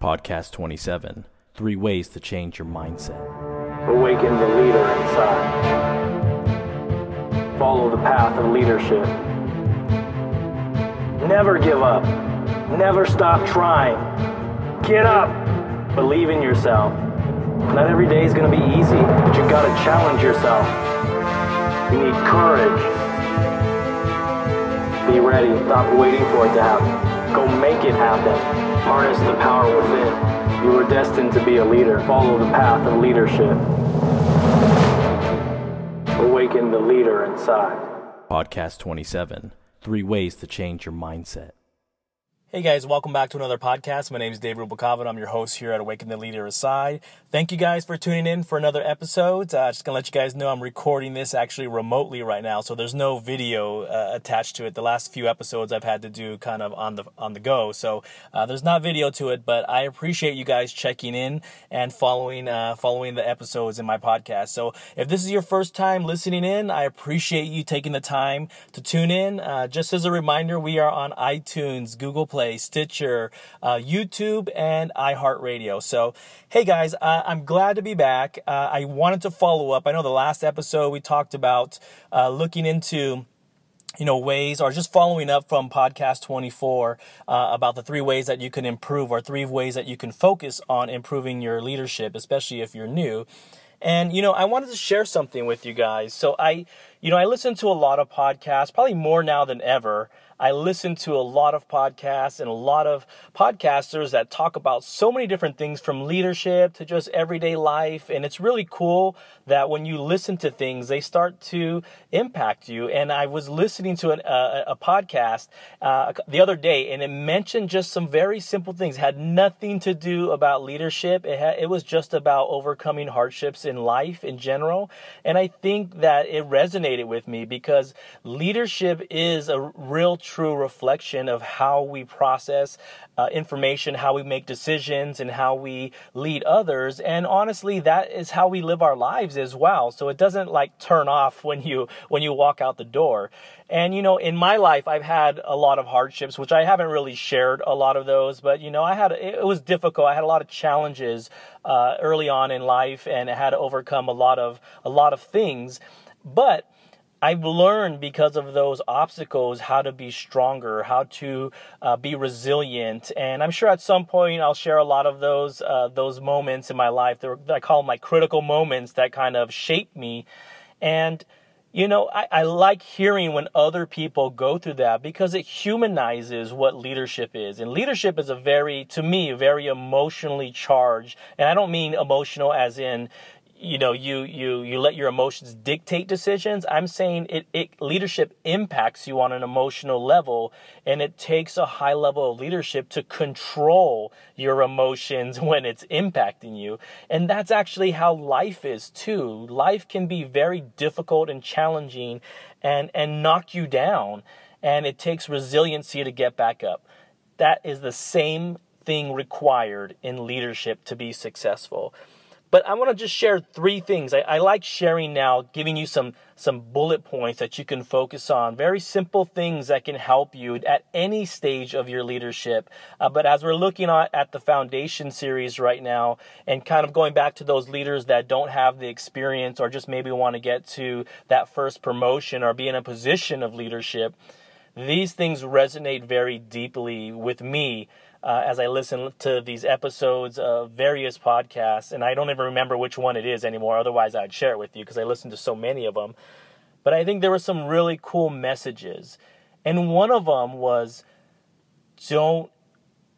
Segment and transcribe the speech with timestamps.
[0.00, 3.18] Podcast 27 Three Ways to Change Your Mindset.
[3.88, 5.98] Awaken the leader inside.
[7.58, 9.04] Follow the path of leadership.
[11.28, 12.04] Never give up.
[12.78, 13.96] Never stop trying.
[14.82, 15.34] Get up.
[15.96, 16.92] Believe in yourself.
[17.74, 20.64] Not every day is going to be easy, but you've got to challenge yourself.
[21.92, 22.82] You need courage.
[25.12, 25.56] Be ready.
[25.64, 27.34] Stop waiting for it to happen.
[27.34, 28.67] Go make it happen.
[28.88, 30.64] Harness the power within.
[30.64, 32.00] You were destined to be a leader.
[32.06, 33.56] Follow the path of leadership.
[36.18, 37.76] Awaken the leader inside.
[38.30, 41.50] Podcast 27 Three Ways to Change Your Mindset.
[42.50, 44.10] Hey guys, welcome back to another podcast.
[44.10, 47.02] My name is Dave Rubalcava and I'm your host here at Awaken the Leader Inside.
[47.30, 49.52] Thank you guys for tuning in for another episode.
[49.52, 52.74] Uh, just gonna let you guys know I'm recording this actually remotely right now, so
[52.74, 54.74] there's no video uh, attached to it.
[54.74, 57.70] The last few episodes I've had to do kind of on the on the go,
[57.70, 58.02] so
[58.32, 59.44] uh, there's not video to it.
[59.44, 63.98] But I appreciate you guys checking in and following uh, following the episodes in my
[63.98, 64.48] podcast.
[64.48, 68.48] So if this is your first time listening in, I appreciate you taking the time
[68.72, 69.38] to tune in.
[69.38, 72.37] Uh, just as a reminder, we are on iTunes, Google Play.
[72.38, 73.32] Play, Stitcher,
[73.64, 75.82] uh, YouTube, and iHeartRadio.
[75.82, 76.14] So,
[76.48, 78.38] hey guys, uh, I'm glad to be back.
[78.46, 79.88] Uh, I wanted to follow up.
[79.88, 81.80] I know the last episode we talked about
[82.12, 83.26] uh, looking into
[83.98, 88.28] you know ways or just following up from podcast 24 uh, about the three ways
[88.28, 92.14] that you can improve or three ways that you can focus on improving your leadership
[92.14, 93.26] especially if you're new
[93.82, 96.64] and you know i wanted to share something with you guys so i
[97.00, 100.08] you know i listen to a lot of podcasts probably more now than ever
[100.40, 104.84] I listen to a lot of podcasts and a lot of podcasters that talk about
[104.84, 108.08] so many different things from leadership to just everyday life.
[108.08, 109.16] And it's really cool
[109.48, 112.88] that when you listen to things, they start to impact you.
[112.88, 115.48] And I was listening to an, uh, a podcast
[115.82, 119.80] uh, the other day and it mentioned just some very simple things, it had nothing
[119.80, 121.24] to do about leadership.
[121.24, 124.88] It, it was just about overcoming hardships in life in general.
[125.24, 131.26] And I think that it resonated with me because leadership is a real true reflection
[131.26, 132.76] of how we process
[133.16, 137.00] uh, information, how we make decisions, and how we lead others.
[137.00, 139.90] And honestly, that is how we live our lives as well.
[139.90, 143.30] So it doesn't like turn off when you when you walk out the door.
[143.70, 146.88] And you know, in my life, I've had a lot of hardships, which I haven't
[146.88, 148.40] really shared a lot of those.
[148.40, 150.08] But you know, I had it was difficult.
[150.08, 151.30] I had a lot of challenges
[151.64, 155.14] uh, early on in life, and I had to overcome a lot of a lot
[155.14, 155.80] of things.
[156.22, 156.70] But
[157.20, 161.50] I've learned because of those obstacles how to be stronger, how to
[161.82, 165.60] uh, be resilient, and I'm sure at some point I'll share a lot of those
[165.60, 167.18] uh, those moments in my life.
[167.18, 170.26] They're, I call them my critical moments that kind of shape me,
[170.80, 171.24] and
[171.72, 176.52] you know I, I like hearing when other people go through that because it humanizes
[176.52, 181.54] what leadership is, and leadership is a very, to me, very emotionally charged, and I
[181.54, 183.08] don't mean emotional as in
[183.60, 186.64] you know you you you let your emotions dictate decisions.
[186.70, 190.52] I'm saying it, it leadership impacts you on an emotional level
[190.86, 196.58] and it takes a high level of leadership to control your emotions when it's impacting
[196.60, 196.78] you.
[197.10, 199.46] And that's actually how life is too.
[199.46, 202.20] Life can be very difficult and challenging
[202.62, 204.22] and and knock you down
[204.62, 206.86] and it takes resiliency to get back up.
[207.38, 211.92] That is the same thing required in leadership to be successful
[212.50, 214.14] but I want to just share three things.
[214.14, 218.30] I, I, like sharing now, giving you some some bullet points that you can focus
[218.30, 218.54] on.
[218.54, 222.70] Very simple things that can help you at any stage of your leadership.
[223.00, 226.16] Uh, but as we're looking at, at the foundation series right now,
[226.46, 229.88] and kind of going back to those leaders that don't have the experience or just
[229.88, 234.14] maybe want to get to that first promotion or be in a position of leadership,
[234.76, 237.88] these things resonate very deeply with me
[238.22, 242.76] uh, as I listen to these episodes of various podcasts, and I don't even remember
[242.76, 243.78] which one it is anymore.
[243.78, 246.14] Otherwise, I'd share it with you because I listen to so many of them.
[246.82, 249.18] But I think there were some really cool messages,
[249.64, 251.04] and one of them was,
[252.08, 252.50] "Don't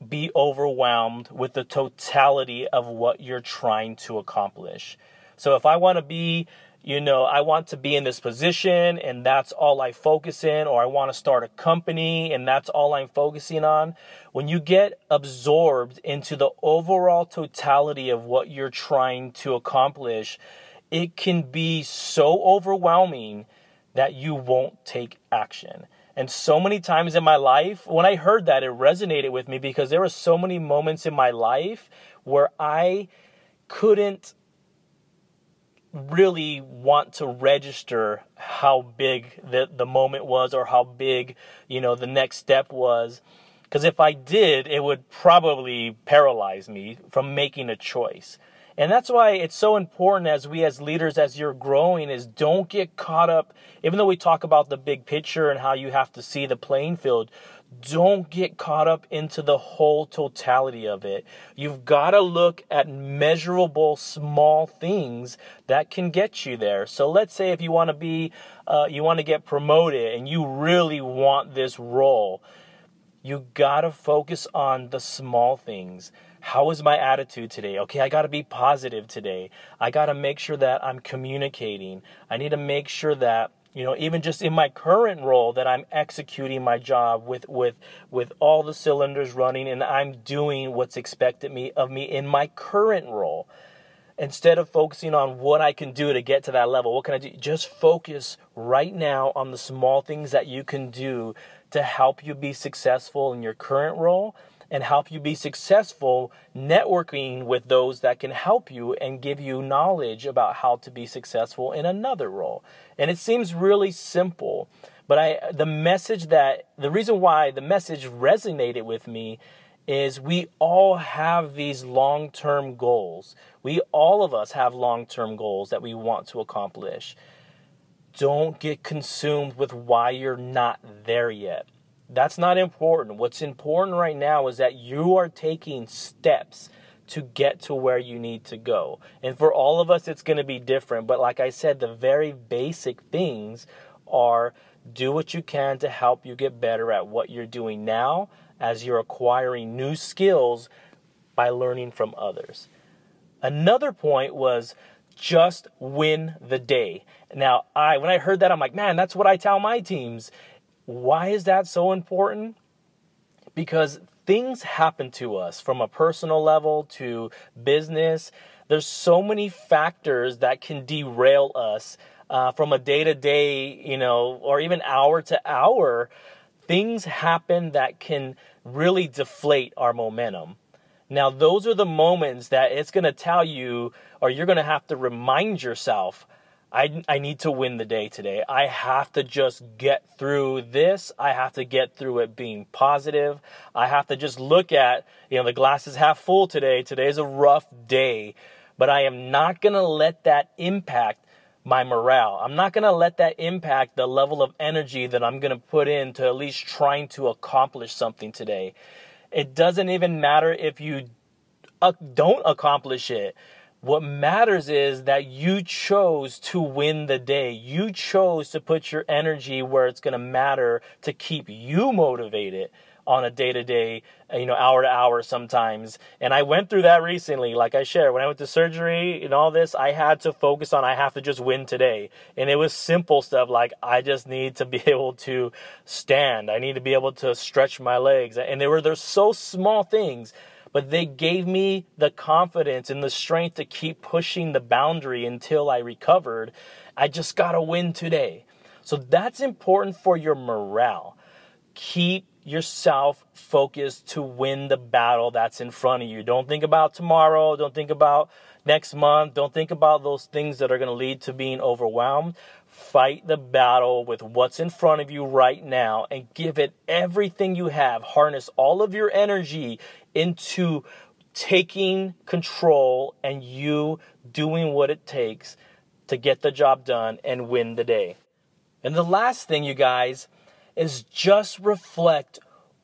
[0.06, 4.98] be overwhelmed with the totality of what you're trying to accomplish."
[5.36, 6.46] So if I want to be
[6.82, 10.66] you know, I want to be in this position and that's all I focus in,
[10.66, 13.94] or I want to start a company and that's all I'm focusing on.
[14.32, 20.38] When you get absorbed into the overall totality of what you're trying to accomplish,
[20.90, 23.46] it can be so overwhelming
[23.94, 25.86] that you won't take action.
[26.16, 29.58] And so many times in my life, when I heard that, it resonated with me
[29.58, 31.88] because there were so many moments in my life
[32.24, 33.08] where I
[33.68, 34.34] couldn't
[35.92, 41.36] really want to register how big the, the moment was or how big
[41.68, 43.20] you know the next step was
[43.64, 48.36] Because if I did, it would probably paralyze me from making a choice.
[48.76, 52.68] And that's why it's so important as we as leaders as you're growing is don't
[52.68, 53.52] get caught up
[53.82, 56.56] even though we talk about the big picture and how you have to see the
[56.56, 57.30] playing field,
[57.80, 61.24] don't get caught up into the whole totality of it.
[61.54, 66.86] You've got to look at measurable small things that can get you there.
[66.86, 68.32] So let's say if you want to be,
[68.66, 72.42] uh, you want to get promoted and you really want this role,
[73.22, 76.10] you got to focus on the small things.
[76.40, 77.78] How is my attitude today?
[77.80, 79.50] Okay, I got to be positive today.
[79.78, 82.02] I got to make sure that I'm communicating.
[82.30, 85.66] I need to make sure that you know even just in my current role that
[85.66, 87.74] i'm executing my job with with
[88.10, 92.46] with all the cylinders running and i'm doing what's expected me of me in my
[92.48, 93.48] current role.
[94.18, 97.14] Instead of focusing on what i can do to get to that level what can
[97.14, 97.30] i do?
[97.30, 101.34] Just focus right now on the small things that you can do
[101.70, 104.36] to help you be successful in your current role
[104.70, 109.62] and help you be successful networking with those that can help you and give you
[109.62, 112.62] knowledge about how to be successful in another role.
[112.96, 114.68] And it seems really simple,
[115.08, 119.38] but I the message that the reason why the message resonated with me
[119.86, 123.34] is we all have these long-term goals.
[123.62, 127.16] We all of us have long-term goals that we want to accomplish.
[128.16, 131.66] Don't get consumed with why you're not there yet.
[132.12, 133.18] That's not important.
[133.18, 136.68] What's important right now is that you are taking steps
[137.08, 139.00] to get to where you need to go.
[139.22, 141.06] And for all of us, it's going to be different.
[141.06, 143.66] But like I said, the very basic things
[144.06, 144.54] are
[144.92, 148.28] do what you can to help you get better at what you're doing now
[148.58, 150.68] as you're acquiring new skills
[151.34, 152.68] by learning from others.
[153.42, 154.74] Another point was
[155.14, 157.04] just win the day.
[157.34, 160.30] Now, I when I heard that I'm like, man, that's what I tell my teams
[160.90, 162.56] why is that so important?
[163.54, 167.30] Because things happen to us from a personal level to
[167.62, 168.32] business.
[168.66, 171.96] There's so many factors that can derail us
[172.28, 176.10] uh, from a day to day, you know, or even hour to hour.
[176.66, 178.34] Things happen that can
[178.64, 180.56] really deflate our momentum.
[181.08, 184.62] Now, those are the moments that it's going to tell you, or you're going to
[184.62, 186.26] have to remind yourself
[186.72, 188.44] I, I need to win the day today.
[188.48, 191.10] I have to just get through this.
[191.18, 193.40] I have to get through it being positive.
[193.74, 196.82] I have to just look at, you know, the glass is half full today.
[196.82, 198.36] Today's a rough day,
[198.78, 201.24] but I am not going to let that impact
[201.64, 202.40] my morale.
[202.40, 205.58] I'm not going to let that impact the level of energy that I'm going to
[205.58, 208.74] put into at least trying to accomplish something today.
[209.32, 211.10] It doesn't even matter if you
[211.82, 213.36] uh, don't accomplish it
[213.80, 217.50] what matters is that you chose to win the day.
[217.50, 222.70] You chose to put your energy where it's going to matter to keep you motivated
[223.06, 225.98] on a day to day, you know, hour to hour sometimes.
[226.20, 227.54] And I went through that recently.
[227.54, 230.72] Like I shared, when I went to surgery and all this, I had to focus
[230.74, 232.10] on, I have to just win today.
[232.36, 235.52] And it was simple stuff like, I just need to be able to
[235.86, 236.50] stand.
[236.50, 238.36] I need to be able to stretch my legs.
[238.36, 240.34] And they were, they're so small things
[240.72, 245.68] but they gave me the confidence and the strength to keep pushing the boundary until
[245.68, 246.52] I recovered.
[246.96, 248.44] I just got to win today.
[248.82, 251.16] So that's important for your morale.
[251.74, 256.22] Keep yourself focused to win the battle that's in front of you.
[256.22, 257.56] Don't think about tomorrow.
[257.56, 258.30] Don't think about
[258.64, 259.34] next month.
[259.34, 262.34] Don't think about those things that are going to lead to being overwhelmed.
[262.80, 267.54] Fight the battle with what's in front of you right now and give it everything
[267.54, 268.02] you have.
[268.02, 269.78] Harness all of your energy
[270.12, 270.82] into
[271.32, 274.00] taking control and you
[274.32, 275.56] doing what it takes
[276.08, 278.16] to get the job done and win the day.
[278.82, 280.26] And the last thing, you guys,
[280.74, 282.40] is just reflect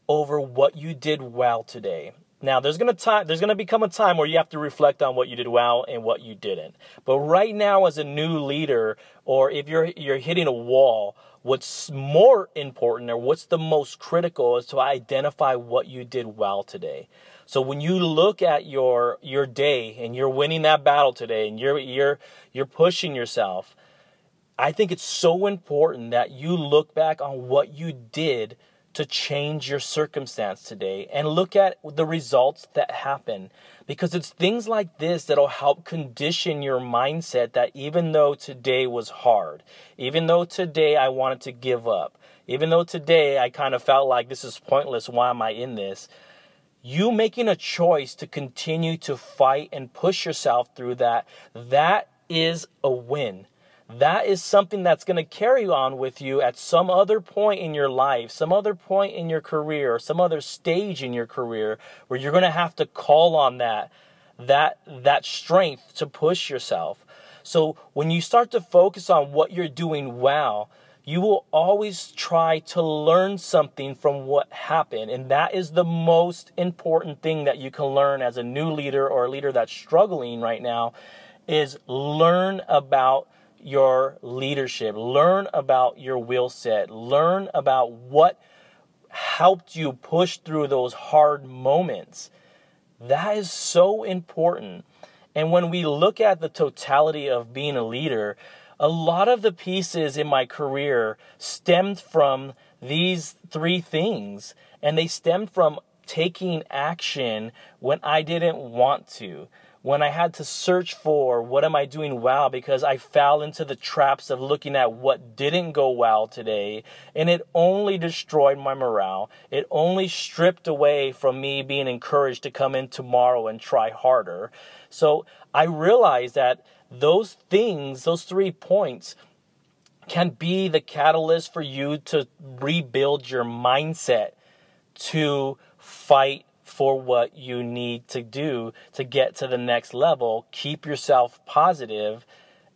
[0.07, 2.13] over what you did well today.
[2.47, 5.17] Now, there's gonna time there's gonna become a time where you have to reflect on
[5.17, 6.77] what you did well and what you didn't.
[7.05, 11.91] But right now, as a new leader, or if you're you're hitting a wall, what's
[11.91, 17.09] more important or what's the most critical is to identify what you did well today.
[17.47, 21.59] So when you look at your your day and you're winning that battle today and
[21.59, 22.21] you're you're
[22.53, 23.75] you're pushing yourself,
[24.57, 28.57] I think it's so important that you look back on what you did
[28.97, 33.51] to change your circumstance today and look at the results that happen
[33.87, 39.11] because it's things like this that'll help condition your mindset that even though today was
[39.11, 39.63] hard,
[39.99, 44.09] even though today I wanted to give up, even though today I kind of felt
[44.09, 46.09] like this is pointless, why am I in this?
[46.81, 52.67] You making a choice to continue to fight and push yourself through that, that is
[52.83, 53.47] a win
[53.89, 57.73] that is something that's going to carry on with you at some other point in
[57.73, 61.79] your life, some other point in your career, some other stage in your career
[62.09, 63.93] where you're going to have to call on that
[64.39, 67.05] that that strength to push yourself.
[67.43, 70.69] So when you start to focus on what you're doing well,
[71.05, 75.11] you will always try to learn something from what happened.
[75.11, 79.09] And that is the most important thing that you can learn as a new leader
[79.09, 80.93] or a leader that's struggling right now
[81.47, 83.29] is learn about
[83.61, 88.41] your leadership, learn about your will set, learn about what
[89.09, 92.31] helped you push through those hard moments.
[93.01, 94.85] That is so important.
[95.35, 98.37] And when we look at the totality of being a leader,
[98.79, 104.55] a lot of the pieces in my career stemmed from these three things.
[104.83, 109.49] And they stemmed from taking action when I didn't want to
[109.87, 113.65] when I had to search for what am I doing well because I fell into
[113.65, 116.83] the traps of looking at what didn't go well today
[117.15, 119.31] and it only destroyed my morale.
[119.49, 124.51] It only stripped away from me being encouraged to come in tomorrow and try harder.
[124.91, 125.25] So
[125.55, 129.15] I realized that those things, those three points,
[130.09, 134.31] can be the catalyst for you to rebuild your mindset
[134.95, 136.45] to fight
[136.77, 140.47] for what you need to do to get to the next level.
[140.51, 142.27] Keep yourself positive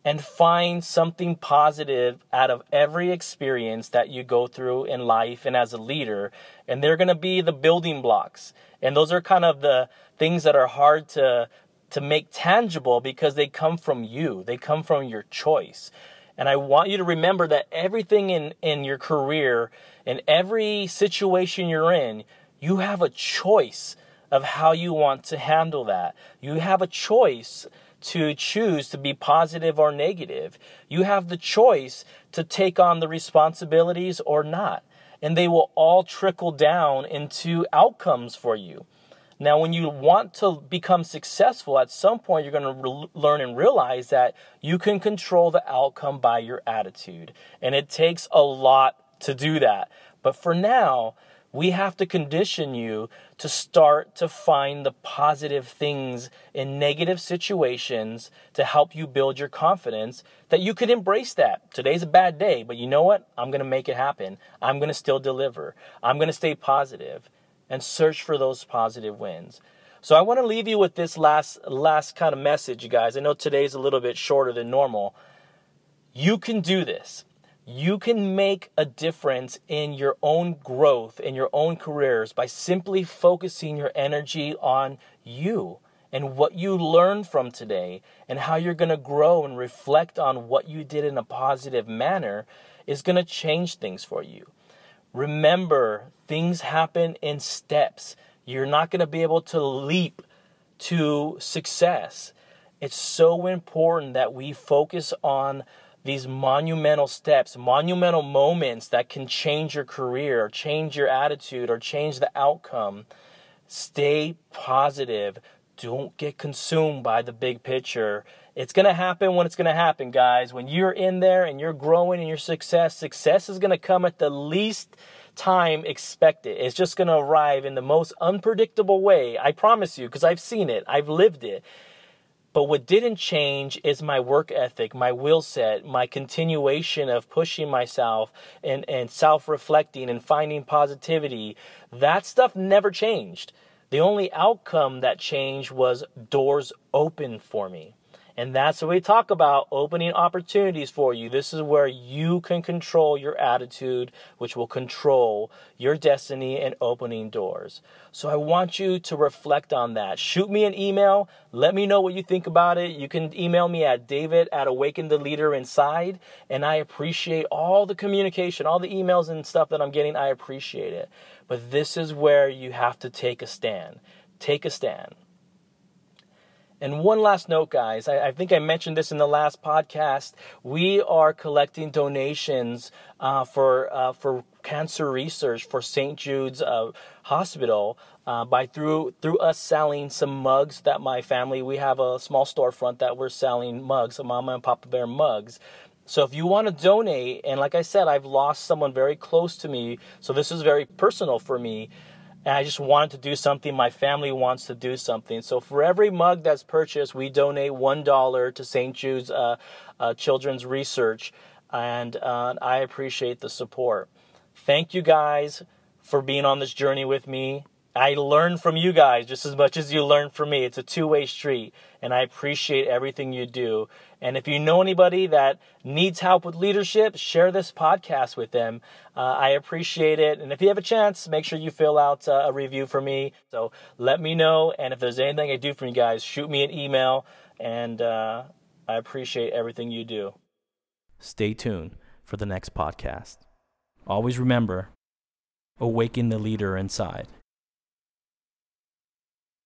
[0.07, 5.55] and find something positive out of every experience that you go through in life and
[5.55, 6.33] as a leader.
[6.67, 8.55] And they're going to be the building blocks.
[8.81, 11.51] And those are kind of the things that are hard to
[11.91, 14.45] to make tangible because they come from you.
[14.47, 15.91] They come from your choice.
[16.39, 19.71] And I want you to remember that everything in, in your career,
[20.07, 22.25] in every situation you're in,
[22.61, 23.97] you have a choice
[24.31, 26.15] of how you want to handle that.
[26.41, 27.67] You have a choice
[28.03, 30.59] to choose to be positive or negative.
[30.89, 34.85] You have the choice to take on the responsibilities or not.
[35.21, 38.87] And they will all trickle down into outcomes for you.
[39.39, 43.41] Now, when you want to become successful, at some point you're going to re- learn
[43.41, 47.33] and realize that you can control the outcome by your attitude.
[47.61, 49.91] And it takes a lot to do that.
[50.23, 51.15] But for now,
[51.53, 58.31] we have to condition you to start to find the positive things in negative situations
[58.55, 61.73] to help you build your confidence that you could embrace that.
[61.73, 63.29] Today's a bad day, but you know what?
[63.37, 64.39] I'm going to make it happen.
[64.63, 65.75] I'm going to still deliver.
[66.03, 67.29] I'm going to stay positive
[67.69, 69.61] and search for those positive wins.
[70.03, 73.17] So I want to leave you with this last last kind of message, you guys.
[73.17, 75.15] I know today's a little bit shorter than normal.
[76.15, 77.25] You can do this
[77.77, 83.05] you can make a difference in your own growth, in your own careers, by simply
[83.05, 85.79] focusing your energy on you
[86.13, 90.49] and what you learned from today and how you're going to grow and reflect on
[90.49, 92.45] what you did in a positive manner
[92.89, 94.51] is going to change things for you.
[95.13, 98.17] Remember, things happen in steps.
[98.45, 100.23] You're not going to be able to leap
[100.79, 102.33] to success.
[102.81, 105.63] It's so important that we focus on
[106.05, 111.79] these monumental steps, monumental moments that can change your career, or change your attitude, or
[111.79, 113.07] change the outcome.
[113.69, 115.39] Stay positive.
[115.77, 118.25] Don't get consumed by the big picture.
[118.55, 120.53] It's going to happen when it's going to happen, guys.
[120.53, 124.05] When you're in there and you're growing in your success, success is going to come
[124.05, 124.97] at the least
[125.37, 126.57] time expected.
[126.59, 129.39] It's just going to arrive in the most unpredictable way.
[129.39, 131.65] I promise you, because I've seen it, I've lived it.
[132.53, 137.71] But what didn't change is my work ethic, my will set, my continuation of pushing
[137.71, 138.33] myself
[138.65, 141.57] and, and self reflecting and finding positivity.
[141.93, 143.53] That stuff never changed.
[143.91, 147.95] The only outcome that changed was doors open for me.
[148.41, 151.29] And that's what we talk about opening opportunities for you.
[151.29, 157.29] This is where you can control your attitude, which will control your destiny and opening
[157.29, 157.83] doors.
[158.13, 160.19] So I want you to reflect on that.
[160.19, 161.29] Shoot me an email.
[161.53, 162.93] Let me know what you think about it.
[162.93, 166.19] You can email me at david at awaken the leader inside.
[166.49, 170.17] And I appreciate all the communication, all the emails and stuff that I'm getting.
[170.17, 171.11] I appreciate it.
[171.47, 174.01] But this is where you have to take a stand.
[174.39, 175.15] Take a stand.
[176.83, 178.09] And one last note, guys.
[178.09, 180.33] I, I, think I mentioned this in the last podcast.
[180.63, 186.19] We are collecting donations uh, for uh, for cancer research for St.
[186.19, 186.93] Jude's uh,
[187.25, 192.19] Hospital uh, by through through us selling some mugs that my family we have a
[192.19, 195.61] small storefront that we're selling mugs, a Mama and Papa Bear mugs.
[196.07, 199.57] So if you want to donate, and like I said, I've lost someone very close
[199.59, 201.91] to me, so this is very personal for me
[202.45, 203.75] and I just wanted to do something.
[203.75, 205.43] My family wants to do something.
[205.43, 208.95] So for every mug that's purchased, we donate one dollar to St.
[208.97, 209.57] Jude's uh,
[209.99, 211.33] uh, Children's Research,
[211.71, 214.09] and uh, I appreciate the support.
[214.55, 215.63] Thank you guys
[216.03, 217.65] for being on this journey with me.
[217.95, 220.65] I learn from you guys just as much as you learn from me.
[220.65, 223.89] It's a two way street, and I appreciate everything you do.
[224.21, 228.81] And if you know anybody that needs help with leadership, share this podcast with them.
[229.17, 230.39] Uh, I appreciate it.
[230.39, 233.01] And if you have a chance, make sure you fill out uh, a review for
[233.01, 233.33] me.
[233.51, 234.73] So let me know.
[234.79, 237.27] And if there's anything I do for you guys, shoot me an email.
[237.59, 238.45] And uh,
[238.89, 240.35] I appreciate everything you do.
[241.19, 243.39] Stay tuned for the next podcast.
[244.07, 244.91] Always remember
[245.81, 247.27] awaken the leader inside.